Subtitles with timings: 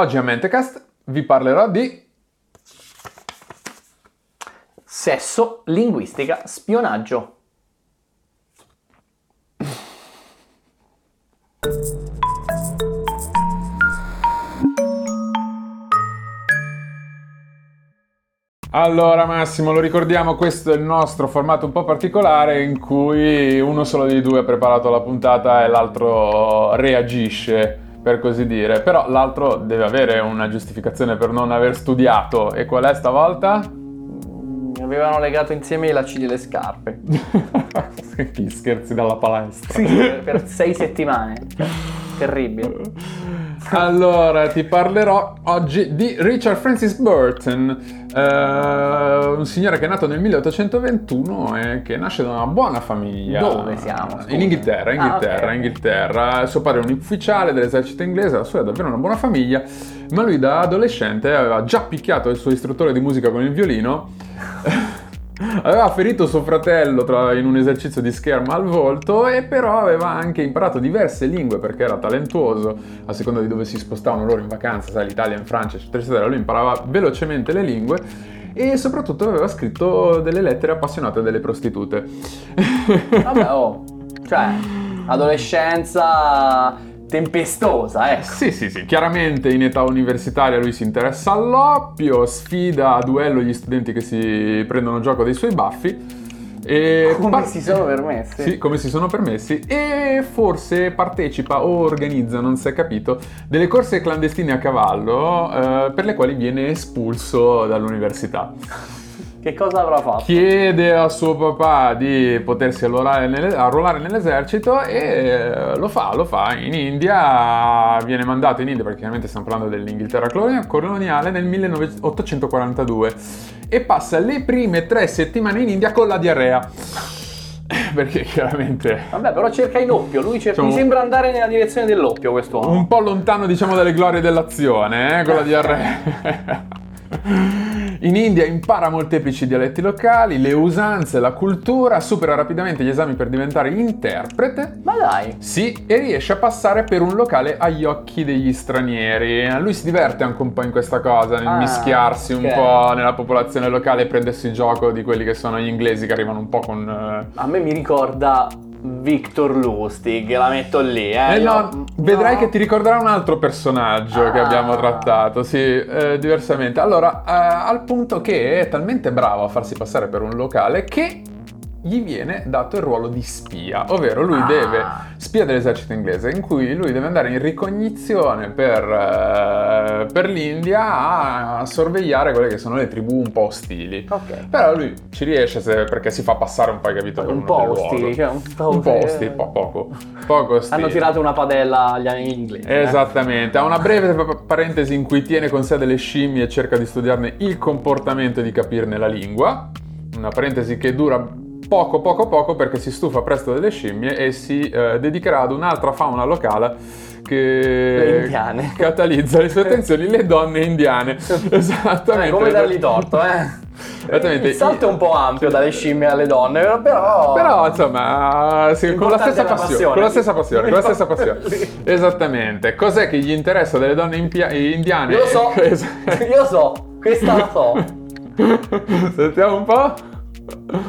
[0.00, 2.08] Oggi a Mentecast vi parlerò di
[4.82, 7.36] Sesso, linguistica, spionaggio.
[18.70, 23.84] Allora Massimo, lo ricordiamo, questo è il nostro formato un po' particolare in cui uno
[23.84, 28.80] solo dei due ha preparato la puntata e l'altro reagisce, per così dire.
[28.80, 32.52] Però l'altro deve avere una giustificazione per non aver studiato.
[32.52, 33.62] E qual è stavolta?
[33.72, 37.00] Mi avevano legato insieme i lacci delle scarpe.
[38.32, 39.74] Chi scherzi dalla palestra?
[39.74, 41.46] Sì, per, sei settimane.
[42.18, 42.80] Terribile.
[43.70, 50.20] Allora, ti parlerò oggi di Richard Francis Burton, eh, un signore che è nato nel
[50.20, 53.40] 1821 e che nasce da una buona famiglia.
[53.40, 54.20] Dove siamo?
[54.20, 54.30] Scusa.
[54.30, 55.54] In Inghilterra, Inghilterra, Ah, ok.
[55.54, 56.46] Inghilterra.
[56.46, 59.62] Suo padre è un ufficiale dell'esercito inglese, la sua è davvero una buona famiglia,
[60.10, 64.10] ma lui da adolescente aveva già picchiato il suo istruttore di musica con il violino.
[65.62, 70.08] Aveva ferito suo fratello tra- in un esercizio di scherma al volto e però aveva
[70.08, 74.48] anche imparato diverse lingue perché era talentuoso, a seconda di dove si spostavano loro in
[74.48, 77.98] vacanza, sai, l'Italia, in Francia, eccetera, eccetera, lui imparava velocemente le lingue
[78.52, 82.04] e soprattutto aveva scritto delle lettere appassionate delle prostitute.
[83.22, 83.84] Vabbè, oh.
[84.26, 84.48] Cioè,
[85.06, 86.76] adolescenza
[87.10, 88.22] tempestosa, ecco.
[88.24, 93.52] Sì, sì, sì, chiaramente in età universitaria lui si interessa all'oppio, sfida a duello gli
[93.52, 96.18] studenti che si prendono gioco dei suoi baffi.
[96.62, 98.42] E Come par- si sono permessi?
[98.42, 103.66] Sì, come si sono permessi e forse partecipa o organizza, non si è capito, delle
[103.66, 108.52] corse clandestine a cavallo eh, per le quali viene espulso dall'università.
[109.42, 110.24] Che cosa avrà fatto?
[110.24, 116.26] Chiede a suo papà di potersi arruolare, nelle- arruolare nell'esercito e eh, lo fa, lo
[116.26, 116.54] fa.
[116.58, 123.14] In India viene mandato in India, perché chiaramente stiamo parlando dell'Inghilterra colonia- coloniale, nel 1842
[123.70, 126.68] e passa le prime tre settimane in India con la diarrea.
[127.94, 130.20] Perché chiaramente Vabbè, però cerca in oppio.
[130.20, 130.60] Lui cerca...
[130.60, 132.70] Insomma, Mi sembra andare nella direzione dell'oppio quest'uomo.
[132.72, 135.98] un po' lontano diciamo dalle glorie dell'azione, eh, con la diarrea.
[138.02, 143.28] In India impara molteplici dialetti locali, le usanze, la cultura, supera rapidamente gli esami per
[143.28, 144.78] diventare interprete.
[144.84, 145.34] Ma dai.
[145.38, 149.50] Sì, e riesce a passare per un locale agli occhi degli stranieri.
[149.60, 152.54] Lui si diverte anche un po' in questa cosa, nel Ah, mischiarsi un ok.
[152.54, 156.38] po' nella popolazione locale e prendersi gioco di quelli che sono gli inglesi che arrivano
[156.38, 156.88] un po' con...
[156.88, 158.48] eh, A me mi ricorda
[158.82, 161.34] Victor Lustig, la metto lì, eh.
[161.34, 162.40] Eh Io- no, vedrai no.
[162.40, 164.44] che ti ricorderà un altro personaggio che Ah.
[164.44, 166.80] abbiamo trattato, sì, eh, diversamente.
[166.80, 171.22] Allora, eh, al punto che è talmente bravo a farsi passare per un locale che
[171.82, 174.44] gli viene dato il ruolo di spia, ovvero lui Ah.
[174.46, 174.84] deve,
[175.16, 181.66] spia dell'esercito inglese, in cui lui deve andare in ricognizione per, eh, per l'India a
[181.66, 184.06] sorvegliare quelle che sono le tribù un po' ostili.
[184.08, 184.48] Ok.
[184.50, 187.22] Però lui ci riesce se- perché si fa passare un po', capito?
[187.26, 189.30] Un po' ostili, cioè un po' un po' ostili.
[189.30, 189.88] po- poco,
[190.26, 190.82] poco ostili.
[190.82, 192.66] Hanno tirato una padella agli inglesi.
[192.68, 192.80] eh.
[192.82, 196.76] Esattamente, ha una breve pa- parentesi in cui tiene con sé delle scimmie e cerca
[196.76, 199.70] di studiarne il comportamento e di capirne la lingua.
[200.16, 201.24] Una parentesi che dura
[201.70, 205.92] poco poco poco perché si stufa presto delle scimmie e si eh, dedicherà ad un'altra
[205.92, 206.74] fauna locale
[207.22, 208.72] che Le indiane.
[208.76, 211.16] catalizza le sue attenzioni, le donne indiane.
[211.48, 212.32] Esattamente.
[212.32, 213.68] Come dargli torto, eh?
[214.08, 214.48] Esattamente.
[214.48, 217.34] Il salto è un po' ampio dalle scimmie alle donne, però...
[217.34, 219.94] Però insomma, sì, con la passione, passione.
[219.94, 221.40] con la stessa passione, con la stessa passione.
[221.84, 222.74] Esattamente.
[222.74, 225.12] Cos'è che gli interessa delle donne impia- indiane?
[225.12, 227.84] Io lo so, io lo so, questa la so.
[229.14, 230.09] Sentiamo un po'.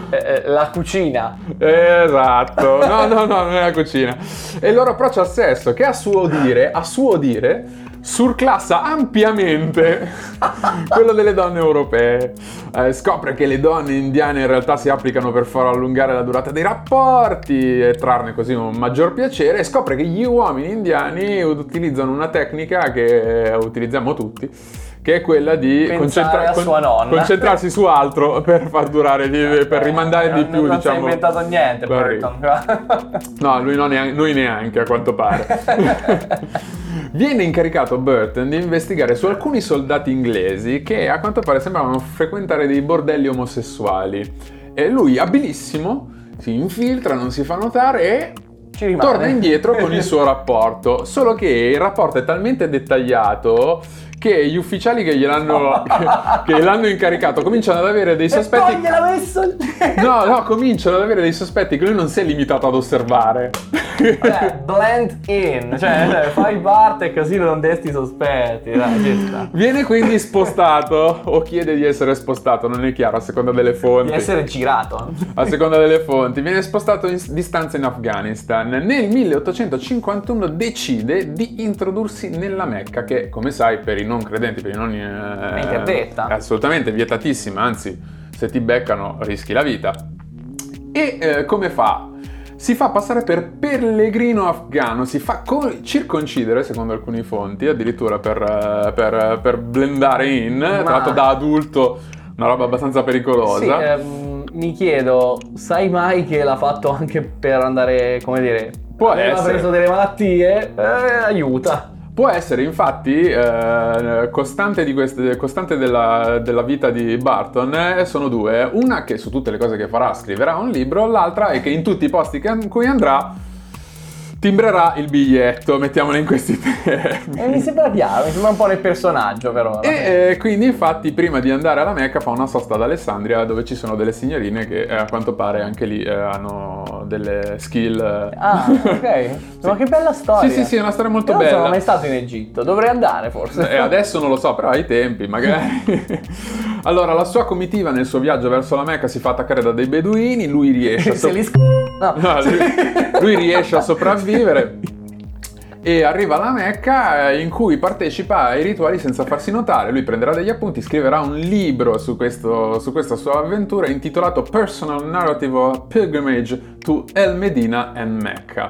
[0.09, 1.38] Eh, eh, la cucina.
[1.57, 4.17] Esatto, no, no, no, non è la cucina.
[4.59, 10.09] E il loro approccio al sesso, che a suo dire, a suo dire, surclassa ampiamente
[10.89, 12.33] quello delle donne europee.
[12.75, 16.51] Eh, scopre che le donne indiane in realtà si applicano per far allungare la durata
[16.51, 22.11] dei rapporti e trarne così un maggior piacere e scopre che gli uomini indiani utilizzano
[22.11, 24.49] una tecnica che utilizziamo tutti.
[25.03, 27.09] Che è quella di concentra- nonna.
[27.09, 30.92] concentrarsi su altro per far durare, di- per rimandare di Non- più, non si è
[30.92, 31.00] diciamo.
[31.00, 31.88] inventato niente.
[31.88, 32.40] Burton.
[33.40, 35.48] No, lui non neanche, noi neanche a quanto pare.
[37.14, 42.68] Viene incaricato Burton di investigare su alcuni soldati inglesi che a quanto pare sembravano frequentare
[42.68, 44.34] dei bordelli omosessuali.
[44.74, 48.34] E lui, abilissimo, si infiltra, non si fa notare e
[48.98, 51.06] torna indietro con il suo rapporto.
[51.06, 53.82] Solo che il rapporto è talmente dettagliato
[54.22, 55.82] che gli ufficiali che gliel'hanno,
[56.46, 58.73] che, che l'hanno incaricato cominciano ad avere dei sospetti.
[58.73, 59.58] poi gliel'ha messo il...
[59.97, 63.50] No, no, cominciano ad avere dei sospetti che lui non si è limitato ad osservare.
[64.02, 69.47] Cioè, blend in, cioè, cioè, fai parte così non desti sospetti, dai, ci sta.
[69.52, 74.09] Viene quindi spostato o chiede di essere spostato, non è chiaro a seconda delle fonti.
[74.12, 75.14] Di essere girato.
[75.35, 78.70] A seconda delle fonti, viene spostato in di stanza in Afghanistan.
[78.70, 84.72] Nel 1851 decide di introdursi nella Mecca, che come sai per i non credenti, per
[84.72, 84.91] i non...
[84.93, 86.25] eh, È interdetta.
[86.25, 87.99] Assolutamente vietatissima, anzi
[88.35, 89.93] se ti beccano rischi la vita.
[90.91, 92.09] E eh, come fa?
[92.55, 98.37] Si fa passare per pellegrino afghano, si fa co- circoncidere, secondo alcune fonti, addirittura per,
[98.41, 101.99] eh, per- per blendare in, tra l'altro da adulto,
[102.37, 103.93] una roba abbastanza Sì, pericolosa.
[103.93, 109.37] ehm, mi chiedo, sai mai che l'ha fatto anche per andare, come dire, Può aveva
[109.37, 109.53] essere.
[109.53, 110.73] preso delle malattie?
[110.75, 110.84] Eh,
[111.25, 111.91] aiuta.
[112.13, 118.28] Può essere infatti eh, costante, di queste- costante della, della vita di Barton eh, sono
[118.28, 118.69] due.
[118.73, 121.84] Una che su tutte le cose che farà scriverà un libro, l'altra è che in
[121.84, 123.34] tutti i posti in cui andrà
[124.41, 127.40] timbrerà il biglietto, mettiamolo in questi termini.
[127.40, 129.81] E mi sembra chiaro, mi sembra un po' nel personaggio però.
[129.81, 133.64] E eh, quindi infatti prima di andare alla Mecca fa una sosta ad Alessandria dove
[133.64, 137.99] ci sono delle signorine che eh, a quanto pare anche lì eh, hanno delle skill.
[137.99, 138.35] eh.
[138.37, 139.29] Ah, ok.
[139.63, 140.49] Ma che bella storia.
[140.49, 141.58] Sì, sì, sì, è una storia molto Io non bella.
[141.58, 143.69] sono mai stato in Egitto, dovrei andare forse.
[143.69, 145.84] E adesso non lo so, però ai tempi magari.
[146.84, 149.87] allora, la sua comitiva nel suo viaggio verso la Mecca si fa attaccare da dei
[149.87, 151.55] beduini, lui riesce a, Se so- li sc...
[151.55, 152.13] No.
[152.17, 152.58] No, lui,
[153.22, 154.79] lui riesce a sopravvivere
[155.83, 159.91] e arriva alla Mecca eh, in cui partecipa ai rituali senza farsi notare.
[159.91, 165.05] Lui prenderà degli appunti, scriverà un libro su, questo- su questa sua avventura intitolato Personal
[165.07, 168.69] Narrative of Pilgrimage to El Medina and Mecca.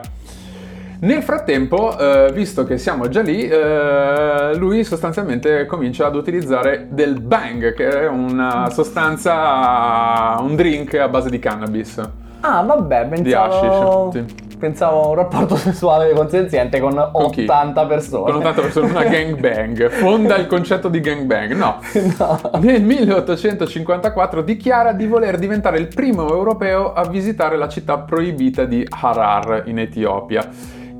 [1.01, 7.19] Nel frattempo, eh, visto che siamo già lì, eh, lui sostanzialmente comincia ad utilizzare del
[7.19, 11.99] bang, che è una sostanza, un drink a base di cannabis.
[12.41, 14.09] Ah, vabbè, Di pensavo...
[14.09, 14.50] hashish, sì.
[14.61, 16.91] Pensavo a un rapporto sessuale consenziente con
[17.31, 17.45] chi?
[17.45, 18.31] 80 persone.
[18.31, 19.89] Con 80 persone, una gangbang.
[19.89, 21.53] Fonda il concetto di gangbang.
[21.53, 21.79] No.
[22.21, 22.39] No.
[22.59, 28.85] Nel 1854 dichiara di voler diventare il primo europeo a visitare la città proibita di
[28.87, 30.47] Harar in Etiopia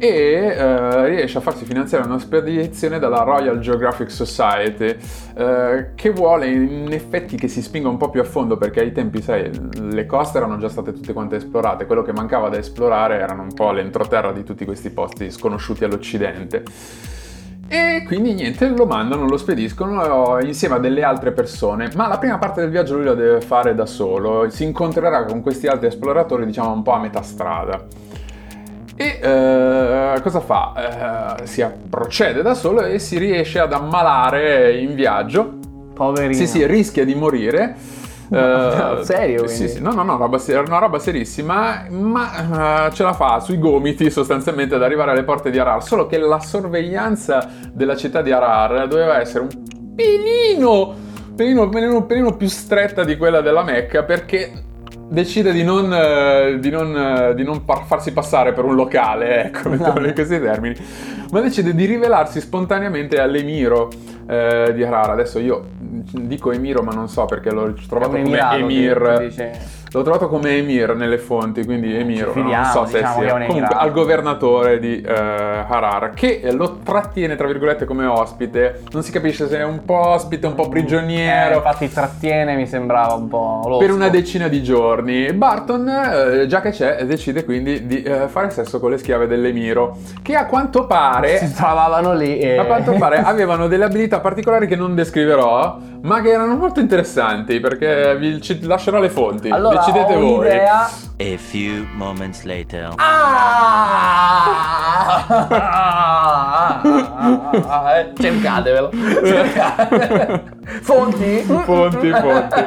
[0.02, 4.98] e eh, riesce a farsi finanziare una spedizione dalla Royal Geographic Society
[5.36, 8.94] eh, che vuole in effetti che si spinga un po' più a fondo perché ai
[8.94, 13.20] tempi, sai, le coste erano già state tutte quante esplorate, quello che mancava da esplorare
[13.20, 16.64] erano un po' l'entroterra di tutti questi posti sconosciuti all'Occidente.
[17.68, 22.18] E quindi niente, lo mandano, lo spediscono eh, insieme a delle altre persone, ma la
[22.18, 25.86] prima parte del viaggio lui la deve fare da solo, si incontrerà con questi altri
[25.88, 28.10] esploratori diciamo un po' a metà strada.
[28.96, 31.38] E eh, cosa fa?
[31.40, 35.60] Eh, si procede da solo e si riesce ad ammalare in viaggio.
[35.94, 36.34] Poverino.
[36.34, 37.76] Sì, sì, rischia di morire.
[38.32, 42.94] No, Eh, serio, Sì, sì, no, no, no, roba, ser- una roba serissima, ma eh,
[42.94, 46.40] ce la fa sui gomiti sostanzialmente ad arrivare alle porte di Arar, solo che la
[46.40, 49.50] sorveglianza della città di Arar doveva essere un
[49.94, 50.96] pelino,
[51.36, 54.50] pelino, pelino, pelino più stretta di quella della Mecca perché
[55.12, 59.44] decide di non, eh, di non, eh, di non par- farsi passare per un locale,
[59.52, 60.76] ecco, mettiamolo in questi termini,
[61.32, 63.90] ma decide di rivelarsi spontaneamente all'emiro
[64.28, 65.12] eh, di Harara.
[65.12, 69.32] Adesso io dico emiro, ma non so perché l'ho trovato come emir.
[69.94, 72.32] L'ho trovato come emir nelle fonti, quindi emiro.
[72.32, 73.34] ci non fidiamo, so se diciamo sia.
[73.34, 78.84] un Comunque al governatore di eh, Harar, che lo trattiene tra virgolette come ospite.
[78.92, 81.56] Non si capisce se è un po' ospite, un po' Eh, prigioniero.
[81.56, 83.80] infatti trattiene mi sembrava un po' losco.
[83.80, 88.50] Per una decina di giorni, Barton, eh, già che c'è, decide quindi di eh, fare
[88.50, 92.58] sesso con le schiave dell'emiro, che a quanto si pare, trovavano lì e...
[92.58, 97.60] a quanto pare avevano delle abilità particolari che non descriverò, ma che erano molto interessanti,
[97.60, 100.38] perché vi ci lascerò le fonti, Allora, decidete ho voi.
[100.38, 100.90] un'idea.
[101.18, 102.94] A few moments later.
[102.98, 104.42] Ah!
[108.16, 108.92] Cercatevelo.
[109.24, 110.44] Cercate.
[110.82, 111.42] Fonti?
[111.66, 112.64] Fonti, fonti.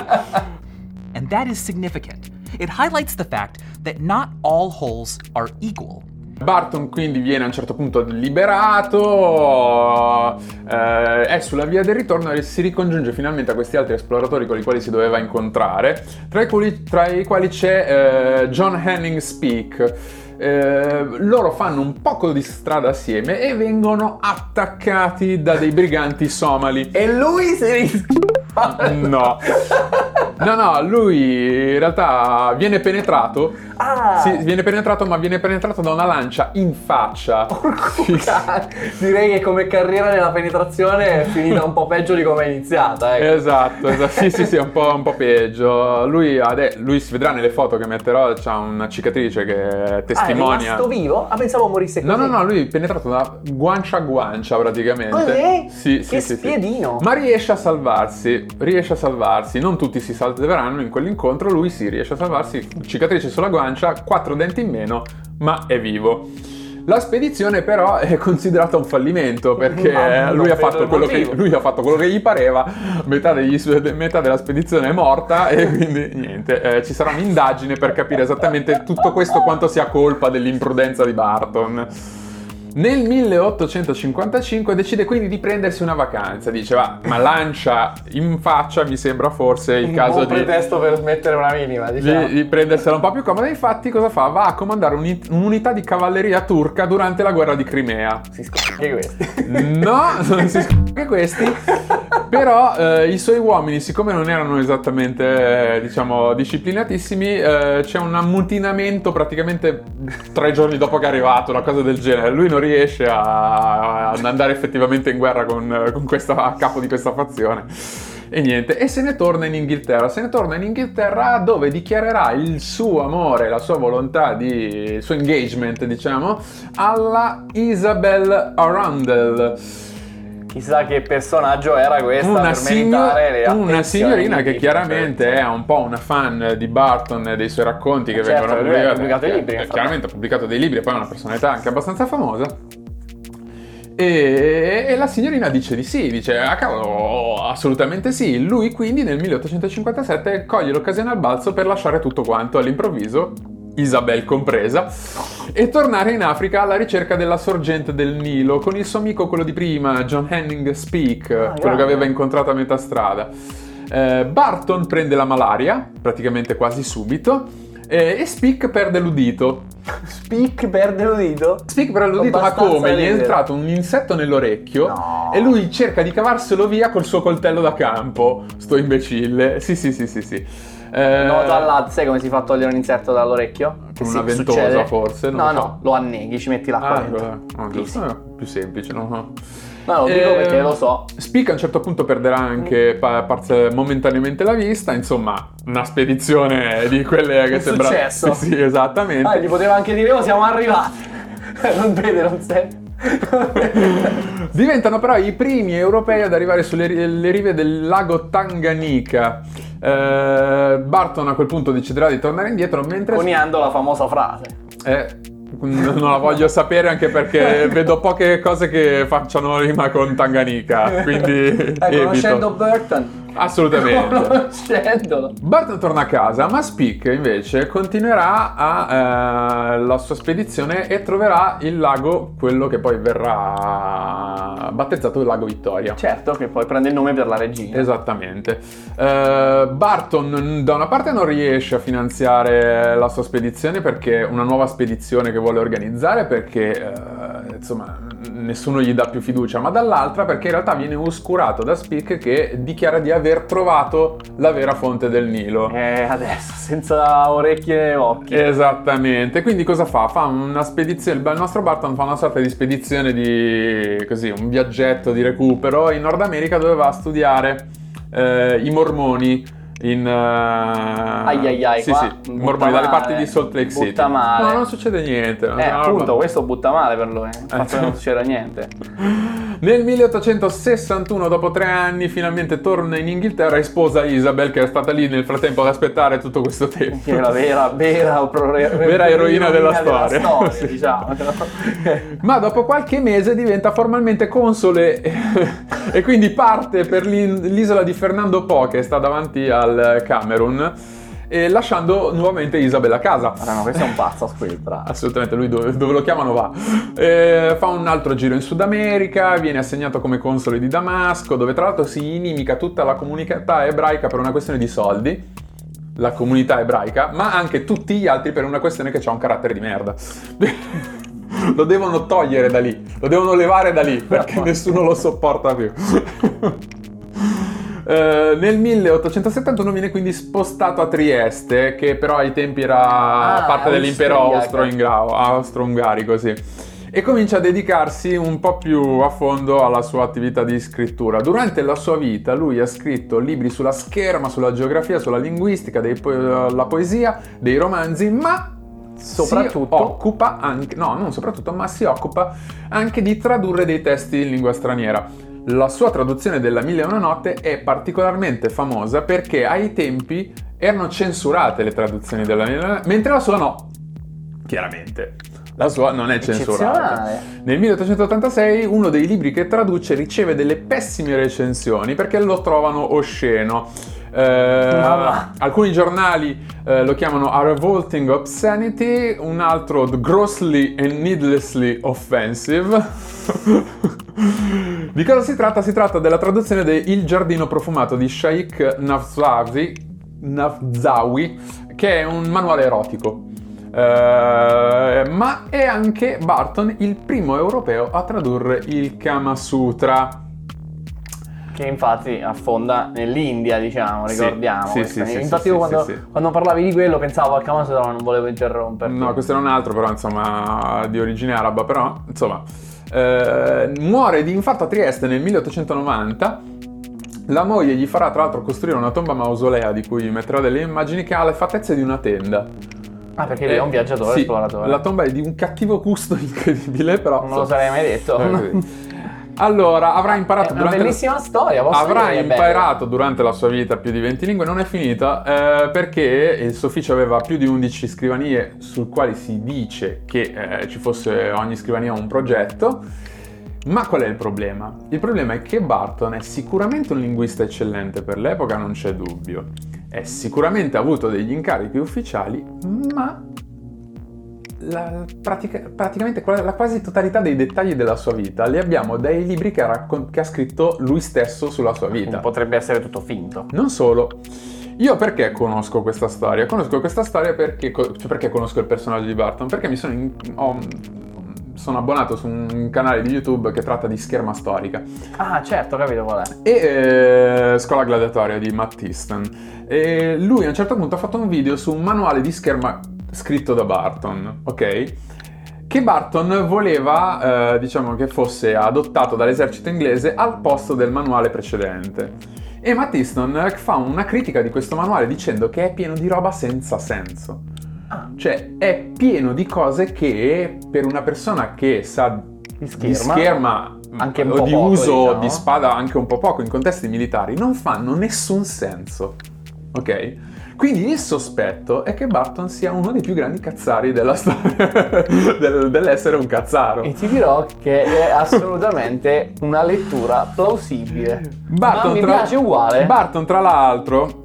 [1.15, 2.31] And that is significant.
[2.59, 6.03] It highlights the fact that not all holes are equal.
[6.43, 8.97] Barton quindi viene a un certo punto liberato,
[10.69, 14.59] eh, è sulla via del ritorno e si ricongiunge finalmente a questi altri esploratori con
[14.59, 19.19] i quali si doveva incontrare, tra i quali, tra i quali c'è eh, John Henning
[19.19, 19.95] Speak.
[20.37, 26.91] Eh, loro fanno un poco di strada assieme e vengono attaccati da dei briganti somali.
[26.91, 28.05] E lui si ris-
[28.91, 29.39] No.
[30.39, 33.53] No, no, lui in realtà viene penetrato.
[33.77, 34.19] Ah!
[34.23, 37.47] Sì, viene penetrato, ma viene penetrato da una lancia in faccia.
[37.93, 38.21] Sì.
[38.99, 43.17] Direi che come carriera nella penetrazione è finita un po' peggio di come è iniziata.
[43.17, 43.35] Ecco.
[43.35, 44.11] Esatto, esatto.
[44.13, 46.07] Sì, sì, sì, un po', un po' peggio.
[46.07, 50.05] Lui, ade- lui si vedrà nelle foto che metterò, c'ha una cicatrice che Ah, è
[50.05, 50.57] testimonia.
[50.59, 51.27] rimasto vivo?
[51.29, 52.13] Ah, pensavo morisse così.
[52.13, 55.11] No, no, no, lui è penetrato da guancia a guancia praticamente.
[55.11, 55.69] Così?
[55.69, 56.37] Sì, Che sì, sì, sì.
[56.37, 56.99] spiedino.
[57.01, 59.59] Ma riesce a salvarsi, riesce a salvarsi.
[59.61, 62.67] Non tutti si salveranno in quell'incontro, lui sì, riesce a salvarsi.
[62.87, 65.03] Cicatrice sulla guancia, quattro denti in meno,
[65.39, 66.31] ma è vivo.
[66.87, 69.91] La spedizione però è considerata un fallimento perché
[70.33, 70.59] lui ha,
[71.07, 72.71] che, lui ha fatto quello che gli pareva,
[73.05, 73.59] metà, degli
[73.95, 78.83] metà della spedizione è morta e quindi niente, eh, ci sarà un'indagine per capire esattamente
[78.85, 81.87] tutto questo quanto sia colpa dell'imprudenza di Barton.
[82.77, 88.97] Nel 1855 decide quindi di prendersi una vacanza, dice va, ma lancia in faccia mi
[88.97, 92.27] sembra forse il un caso buon di, pretesto per smettere una minima, diciamo.
[92.27, 94.27] di, di prendersela un po' più comoda, infatti cosa fa?
[94.27, 98.21] Va a comandare un'i- un'unità di cavalleria turca durante la guerra di Crimea.
[98.33, 99.33] Si anche questi.
[99.55, 101.45] No, non si anche questi.
[102.29, 108.15] Però eh, i suoi uomini, siccome non erano esattamente, eh, diciamo, disciplinatissimi, eh, c'è un
[108.15, 109.83] ammutinamento praticamente
[110.33, 112.31] tre giorni dopo che è arrivato, una cosa del genere.
[112.31, 116.89] Lui non riesce a- ad andare effettivamente in guerra con, con questa, a capo di
[116.89, 117.65] questa fazione.
[118.31, 120.09] E niente, e se ne torna in Inghilterra.
[120.09, 124.47] Se ne torna in Inghilterra dove dichiarerà il suo amore, la sua volontà di
[124.95, 126.41] il suo engagement, diciamo,
[126.77, 129.55] alla Isabel Arundel.
[130.55, 135.45] Chissà che personaggio era questa Una, per signo- meritare le una signorina che chiaramente è
[135.45, 138.95] un po' una fan di Barton e dei suoi racconti che Certo, vengono pubblicati.
[138.95, 139.73] pubblicato libri, Eh, infatti.
[139.73, 142.47] Chiaramente ha pubblicato dei libri e poi è una personalità anche abbastanza famosa.
[143.97, 148.45] E, e la signorina dice di sì, dice ah cavolo, assolutamente sì.
[148.45, 153.33] Lui quindi nel 1857 coglie l'occasione al balzo per lasciare tutto quanto all'improvviso,
[153.77, 154.93] Isabel compresa,
[155.53, 159.45] e tornare in Africa alla ricerca della sorgente del Nilo con il suo amico, quello
[159.45, 163.29] di prima, John Henning Speak, quello che aveva incontrato a metà strada.
[163.91, 167.47] Eh, Barton prende la malaria, praticamente quasi subito,
[167.87, 169.65] eh, e Speak perde l'udito.
[170.05, 171.59] Speak perde l'udito?
[171.67, 172.97] Speak perde l'udito, ma come?
[172.97, 175.31] Gli è entrato un insetto nell'orecchio No.
[175.35, 178.45] e lui cerca di cavarselo via col suo coltello da campo.
[178.57, 179.61] Sto imbecille.
[179.61, 180.47] Sì, sì, sì, sì, sì.
[180.97, 183.77] Eh, Nota là, sai come si fa a togliere un insetto dall'orecchio?
[183.99, 184.87] Con una ventosa, succede?
[184.87, 185.53] forse, No, lo so.
[185.55, 187.41] no, lo anneghi, ci metti l'acqua Ah, dentro.
[187.57, 188.05] no, giusto.
[188.07, 189.09] Eh, più semplice, no?
[189.09, 189.33] no.
[189.87, 191.05] Lo dico Eh, perché lo so.
[191.17, 196.87] Speak a un certo punto perderà anche pa- parze- momentaneamente la vista, insomma, una spedizione
[196.89, 197.89] di quelle che sembra...
[197.89, 198.33] successo.
[198.39, 199.29] Sì, esattamente.
[199.29, 200.93] Ah, gli poteva anche dire, oh, siamo arrivati.
[201.77, 202.83] non vede, non sente.
[204.53, 209.41] Diventano però i primi europei ad arrivare sulle ri- le rive del lago Tanganyika.
[209.81, 213.17] Eh, Barton a quel punto deciderà di tornare indietro mentre...
[213.17, 214.45] Coniando la famosa frase.
[214.85, 215.07] Eh,
[215.61, 221.33] non la voglio sapere anche perché vedo poche cose che facciano rima con Tanganyika, quindi
[221.33, 222.03] Eh, evito.
[222.03, 223.23] conoscendo Burton.
[223.35, 224.49] Assolutamente.
[225.41, 231.59] Barton torna a casa, ma Speak invece continuerà a, eh, la sua spedizione e troverà
[231.61, 235.95] il lago, quello che poi verrà battezzato il lago Vittoria.
[235.95, 237.79] Certo, che poi prende il nome per la regina.
[237.79, 238.61] Esattamente.
[238.97, 244.67] Eh, Barton da una parte non riesce a finanziare la sua spedizione perché una nuova
[244.67, 250.47] spedizione che vuole organizzare perché eh, insomma nessuno gli dà più fiducia, ma dall'altra perché
[250.47, 255.27] in realtà viene oscurato da Speak che dichiara di aver trovato la vera fonte del
[255.27, 255.71] Nilo.
[255.71, 258.35] Eh, adesso, senza orecchie e occhi.
[258.35, 260.09] Esattamente, quindi cosa fa?
[260.09, 265.13] Fa una spedizione, il nostro Barton fa una sorta di spedizione di così, un viaggetto
[265.13, 267.69] di recupero in Nord America dove va a studiare
[268.11, 270.07] eh, i mormoni in...
[270.07, 273.87] Ai ai ai, sì, qua sì, mormoni dalle parti di Salt Lake City.
[273.87, 274.47] butta male.
[274.47, 275.53] No, non succede niente.
[275.57, 277.29] Eh, appunto, questo butta male per lui.
[277.29, 278.69] Il fatto che non succeda niente.
[279.61, 284.93] Nel 1861, dopo tre anni, finalmente torna in Inghilterra e sposa Isabel, che è stata
[284.93, 286.99] lì nel frattempo ad aspettare tutto questo tempo.
[287.05, 290.21] Che è la vera, vera, Vera eroina della storia.
[290.21, 290.67] storia, Sì.
[290.67, 291.17] diciamo.
[292.23, 295.01] Ma dopo qualche mese diventa formalmente console
[295.93, 299.74] e quindi parte per l'isola di Fernando Po che sta davanti al
[300.05, 300.73] Camerun
[301.29, 303.35] e lasciando nuovamente Isabella a casa.
[303.37, 304.85] Madonna, questo è un pazzo a squilbra.
[304.87, 306.51] Assolutamente, lui dove, dove lo chiamano va.
[306.95, 311.53] Eh, fa un altro giro in Sud America, viene assegnato come console di Damasco, dove
[311.53, 315.33] tra l'altro si inimica tutta la comunità ebraica per una questione di soldi.
[315.97, 319.55] La comunità ebraica, ma anche tutti gli altri per una questione che ha un carattere
[319.55, 319.95] di merda.
[321.55, 325.73] lo devono togliere da lì, lo devono levare da lì perché nessuno lo sopporta più.
[327.87, 333.71] Eh, nel 1871 viene quindi spostato a Trieste, che però ai tempi era Ah, parte
[333.71, 334.33] dell'impero
[335.13, 336.35] austro-ungarico, sì.
[336.97, 341.21] E comincia a dedicarsi un po' più a fondo alla sua attività di scrittura.
[341.21, 346.11] Durante la sua vita lui ha scritto libri sulla scherma, sulla geografia, sulla linguistica, po-
[346.11, 348.53] la poesia, dei romanzi, ma
[348.97, 352.33] Soprattutto- si occupa anche, no, non soprattutto, ma si occupa
[352.69, 355.33] anche di tradurre dei testi in lingua straniera.
[355.49, 360.89] La sua traduzione della Mille e una notte è particolarmente famosa perché ai tempi erano
[360.89, 363.71] censurate le traduzioni della Mille e una notte, mentre la sua no.
[364.47, 365.17] Chiaramente.
[365.57, 367.21] La sua non è censurata.
[367.45, 373.71] Nel 1886 uno dei libri che traduce riceve delle pessime recensioni perché lo trovano osceno.
[374.13, 374.83] Eh,
[375.39, 384.03] alcuni giornali eh, lo chiamano A Revolting Obscenity, un altro The Grossly and Needlessly Offensive.
[384.17, 385.61] di cosa si tratta?
[385.61, 389.75] Si tratta della traduzione di Il giardino profumato di Shaikh Nafzawi,
[390.21, 391.41] Nafzawi
[391.75, 393.25] che è un manuale erotico.
[393.73, 400.23] Eh, ma è anche Barton il primo europeo a tradurre il Kama Sutra.
[401.53, 404.67] Che infatti affonda nell'India, diciamo, ricordiamo.
[404.69, 408.03] sì, sì, sì, infatti io quando, quando parlavi di quello pensavo al Kamasutra, ma non
[408.03, 408.97] volevo interromperti.
[408.97, 412.43] No, questo era un altro, però insomma, di origine araba, però insomma.
[412.95, 416.43] Eh, muore di infarto a Trieste nel 1890.
[417.29, 421.03] La moglie gli farà tra l'altro costruire una tomba mausolea di cui metterà delle immagini
[421.03, 422.47] che ha le fattezze di una tenda.
[423.17, 424.69] Ah, perché lui è un viaggiatore, Sì, esploratore.
[424.69, 427.27] La tomba è di un cattivo gusto incredibile, però.
[427.27, 428.19] Non lo sarei mai detto.
[428.19, 428.93] Eh, così.
[429.37, 433.49] Allora, avrà imparato È una durante la- bellissima storia, posso Avrà imparato durante la sua
[433.49, 437.37] vita più di 20 lingue, non è finita eh, perché il suo ufficio aveva più
[437.37, 442.83] di 11 scrivanie sul quali si dice che eh, ci fosse ogni scrivania un progetto.
[443.67, 444.77] Ma qual è il problema?
[444.91, 449.47] Il problema è che Barton è sicuramente un linguista eccellente per l'epoca, non c'è dubbio.
[449.89, 452.45] È sicuramente avuto degli incarichi ufficiali,
[452.95, 453.23] ma
[454.71, 459.51] la- pratica- praticamente la quasi totalità dei dettagli della sua vita li abbiamo dai libri
[459.51, 462.19] che ha, raccon- che ha scritto lui stesso sulla sua vita.
[462.19, 463.47] Potrebbe essere tutto finto.
[463.51, 464.09] Non solo.
[464.79, 466.47] Io perché conosco questa storia?
[466.47, 469.47] Conosco questa storia perché, cioè perché conosco il personaggio di Barton?
[469.47, 470.59] Perché mi sono, in- ho-
[471.55, 474.83] sono abbonato su un canale di YouTube che tratta di scherma storica
[475.17, 476.49] Ah, certo, capito qual è.
[476.49, 479.23] e eh, Scuola Gladiatoria di Matt Easton.
[479.69, 482.81] E lui a un certo punto ha fatto un video su un manuale di scherma
[483.15, 484.93] scritto da Barton, ok?
[485.67, 492.13] Che Barton voleva, eh, diciamo, che fosse adottato dall'esercito inglese al posto del manuale precedente.
[492.61, 496.31] E Matt Easton fa una critica di questo manuale dicendo che è pieno di roba
[496.31, 497.43] senza senso.
[497.89, 502.23] Ah, Cioè, è pieno di cose che per una persona che sa
[502.59, 505.19] Di di scherma, scherma anche o di poco, uso diciamo.
[505.21, 509.17] di spada anche un po' poco in contesti militari non fanno nessun senso.
[509.73, 510.17] Ok?
[510.57, 515.05] Quindi il sospetto è che Barton sia uno dei più grandi cazzari della storia
[515.39, 516.83] del- dell'essere un cazzaro.
[516.83, 521.23] E ti dirò che è assolutamente una lettura plausibile.
[521.49, 522.85] Barton, Ma mi tra, piace uguale.
[522.87, 524.24] Barton, tra l'altro,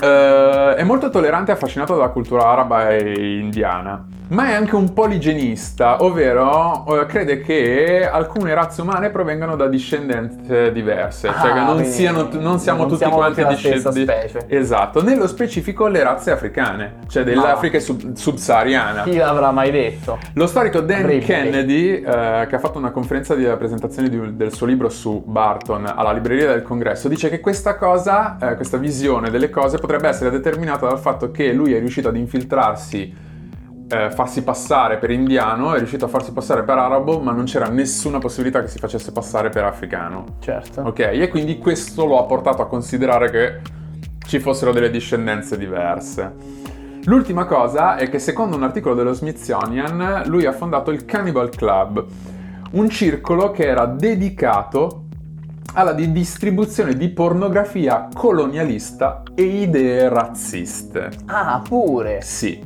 [0.00, 4.92] eh, è molto tollerante e affascinato dalla cultura araba e indiana, ma è anche un
[4.92, 11.58] poligenista, ovvero eh, crede che alcune razze umane provengano da discendenze diverse, Ah, cioè che
[11.58, 14.02] non, quindi siano, non siamo non tutti siamo quanti discendenti.
[14.02, 14.44] specie.
[14.48, 19.02] Esatto, nello specifico le razze africane, cioè dell'Africa sub- subsahariana.
[19.02, 20.18] Chi l'avrà mai detto?
[20.34, 21.18] Lo storico Dan Ripley.
[21.20, 25.92] Kennedy, eh, che ha fatto una conferenza di presentazione di- del suo libro su Barton
[25.92, 30.30] alla libreria del congresso, dice che questa cosa, eh, questa visione delle cose potrebbe essere
[30.30, 33.14] determinata dal fatto che lui è riuscito ad infiltrarsi,
[33.88, 37.68] eh, farsi passare per indiano, è riuscito a farsi passare per arabo, ma non c'era
[37.68, 40.24] nessuna possibilità che si facesse passare per africano.
[40.38, 40.82] Certo.
[40.82, 43.60] Ok, e quindi questo lo ha portato a considerare che
[44.26, 46.32] ci fossero delle discendenze diverse.
[47.04, 52.04] L'ultima cosa è che secondo un articolo dello Smithsonian lui ha fondato il Cannibal Club,
[52.72, 55.06] un circolo che era dedicato
[55.74, 61.10] alla di distribuzione di pornografia colonialista e idee razziste.
[61.26, 62.20] Ah, pure.
[62.22, 62.60] Sì.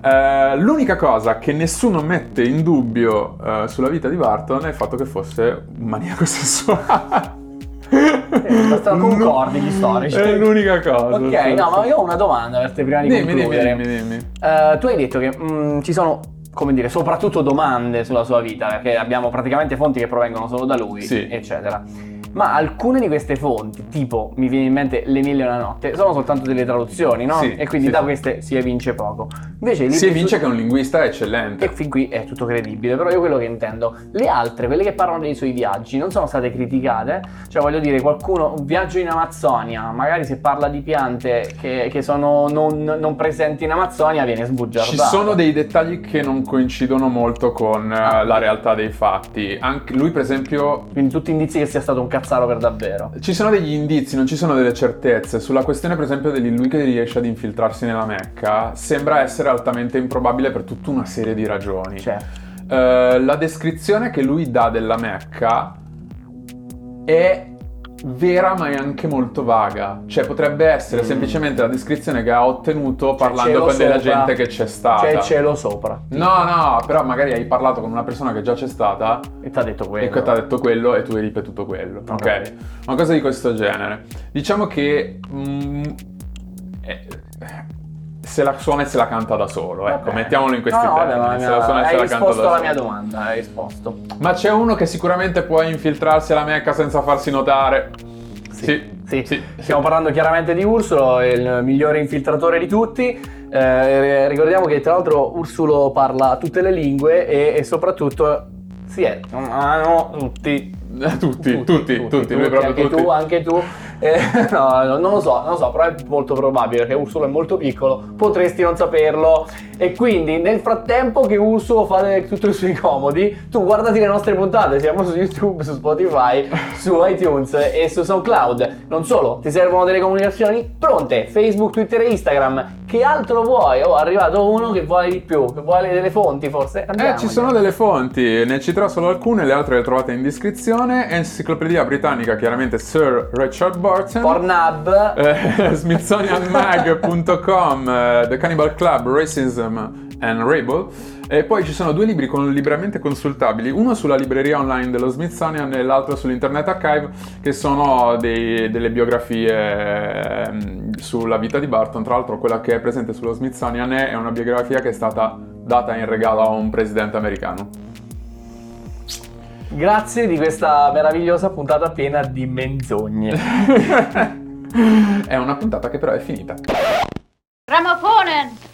[0.00, 4.74] Eh, l'unica cosa che nessuno mette in dubbio eh, sulla vita di Barton è il
[4.74, 7.36] fatto che fosse un maniaco sessuale.
[8.68, 10.16] basta concordi gli storici.
[10.16, 11.16] È l'unica cosa.
[11.16, 13.76] Ok, no, ma io ho una domanda per te prima di Dimmi, dimmi, concludere.
[13.76, 14.16] dimmi, dimmi.
[14.40, 16.20] Eh, tu hai detto che mm, ci sono,
[16.52, 20.76] come dire, soprattutto domande sulla sua vita, perché abbiamo praticamente fonti che provengono solo da
[20.76, 21.26] lui, Sì.
[21.28, 21.82] eccetera.
[22.32, 25.94] Ma alcune di queste fonti, tipo mi viene in mente Le Mille e una Notte,
[25.94, 27.38] sono soltanto delle traduzioni, no?
[27.38, 29.28] Sì, e quindi sì, da queste si evince poco.
[29.60, 31.64] Invece Si evince su- che è un linguista eccellente.
[31.64, 34.92] e fin qui è tutto credibile, però io quello che intendo, le altre, quelle che
[34.92, 39.08] parlano dei suoi viaggi, non sono state criticate, cioè voglio dire, qualcuno, un viaggio in
[39.08, 44.44] Amazzonia, magari se parla di piante che, che sono non, non presenti in Amazzonia viene
[44.44, 44.92] sbugiardato.
[44.92, 48.22] Ci sono dei dettagli che non coincidono molto con eh, Ah.
[48.22, 49.56] la realtà dei fatti.
[49.60, 53.12] Anche lui, per esempio, Quindi tutti indizi che sia stato un cazzaro per davvero.
[53.20, 55.40] ci sono degli indizi, non ci sono delle certezze.
[55.40, 59.96] Sulla questione, per esempio, di lui che riesce ad infiltrarsi nella Mecca, sembra essere altamente
[59.96, 61.98] improbabile per tutta una serie di ragioni.
[61.98, 62.16] Cioè,
[62.70, 65.74] Eh, la descrizione che lui dà della Mecca
[67.06, 67.46] è
[68.04, 70.02] vera ma è anche molto vaga.
[70.06, 71.04] Cioè potrebbe essere Mm.
[71.04, 75.02] semplicemente la descrizione che ha ottenuto parlando con della gente che c'è stata.
[75.02, 76.00] c'è il cielo sopra.
[76.10, 79.58] No, no, però magari hai parlato con una persona che già c'è stata E ti
[79.58, 80.06] ha detto quello.
[80.16, 82.00] e ti ha detto quello e tu hai ripetuto quello.
[82.00, 82.12] Ok?
[82.12, 82.52] Ok.
[82.86, 84.04] Una cosa di questo genere.
[84.32, 85.18] Diciamo che.
[85.32, 85.82] mm,
[86.82, 87.06] eh,
[88.28, 90.14] se la suona e se la canta da solo, ecco, Ok.
[90.14, 91.18] mettiamolo in questi no, no, termini.
[91.18, 92.60] vabbè, ma se la suona e se hai la canta da risposto alla solo.
[92.62, 93.96] mia domanda, hai risposto.
[94.18, 97.90] Ma c'è uno che sicuramente può infiltrarsi alla Mecca senza farsi notare.
[98.50, 99.42] Sì, Sì, sì.
[99.58, 103.18] stiamo parlando chiaramente di Ursulo, il migliore infiltratore di tutti.
[103.50, 108.46] Eh, ricordiamo che tra l'altro Ursulo parla tutte le lingue e, e soprattutto
[108.86, 110.76] si è ah, no, tutti.
[111.18, 113.02] Tutti, tutti, tutti, lui proprio anche tutti.
[113.02, 113.62] tu, anche tu.
[114.00, 117.24] Eh, no, no, non lo so, non lo so, però è molto probabile perché Ursulo
[117.24, 119.46] è molto piccolo, potresti non saperlo.
[119.80, 124.06] E quindi nel frattempo che Ursulo fa le- tutti i suoi comodi, tu guardati le
[124.06, 128.86] nostre puntate, siamo su YouTube, su Spotify, su iTunes e su SoundCloud.
[128.88, 132.76] Non solo, ti servono delle comunicazioni pronte, Facebook, Twitter e Instagram.
[132.86, 133.82] Che altro vuoi?
[133.82, 136.84] Oh, è arrivato uno che vuole di più, che vuole delle fonti forse.
[136.86, 140.22] Andiamo, Eh, ci sono delle fonti, ne citerò solo alcune, le altre le trovate in
[140.22, 141.08] descrizione.
[141.10, 144.22] Enciclopedia britannica, chiaramente Sir Richard Barton.
[144.22, 145.14] Pornhub.
[145.16, 149.78] Eh, Smithsonianmag.com, eh, The Cannibal Club, Racism
[150.20, 150.86] and Rebel.
[151.30, 155.74] E poi ci sono due libri con- liberamente consultabili, uno sulla libreria online dello Smithsonian
[155.74, 157.10] e l'altro sull'Internet Archive,
[157.42, 162.02] che sono dei- delle biografie ehm, sulla vita di Barton.
[162.02, 165.94] Tra l'altro quella che è presente sullo Smithsonian è una biografia che è stata data
[165.96, 167.68] in regalo a un presidente americano.
[169.70, 173.32] Grazie di questa meravigliosa puntata piena di menzogne.
[175.26, 176.54] è una puntata che però è finita.
[177.64, 178.67] Grammofonen!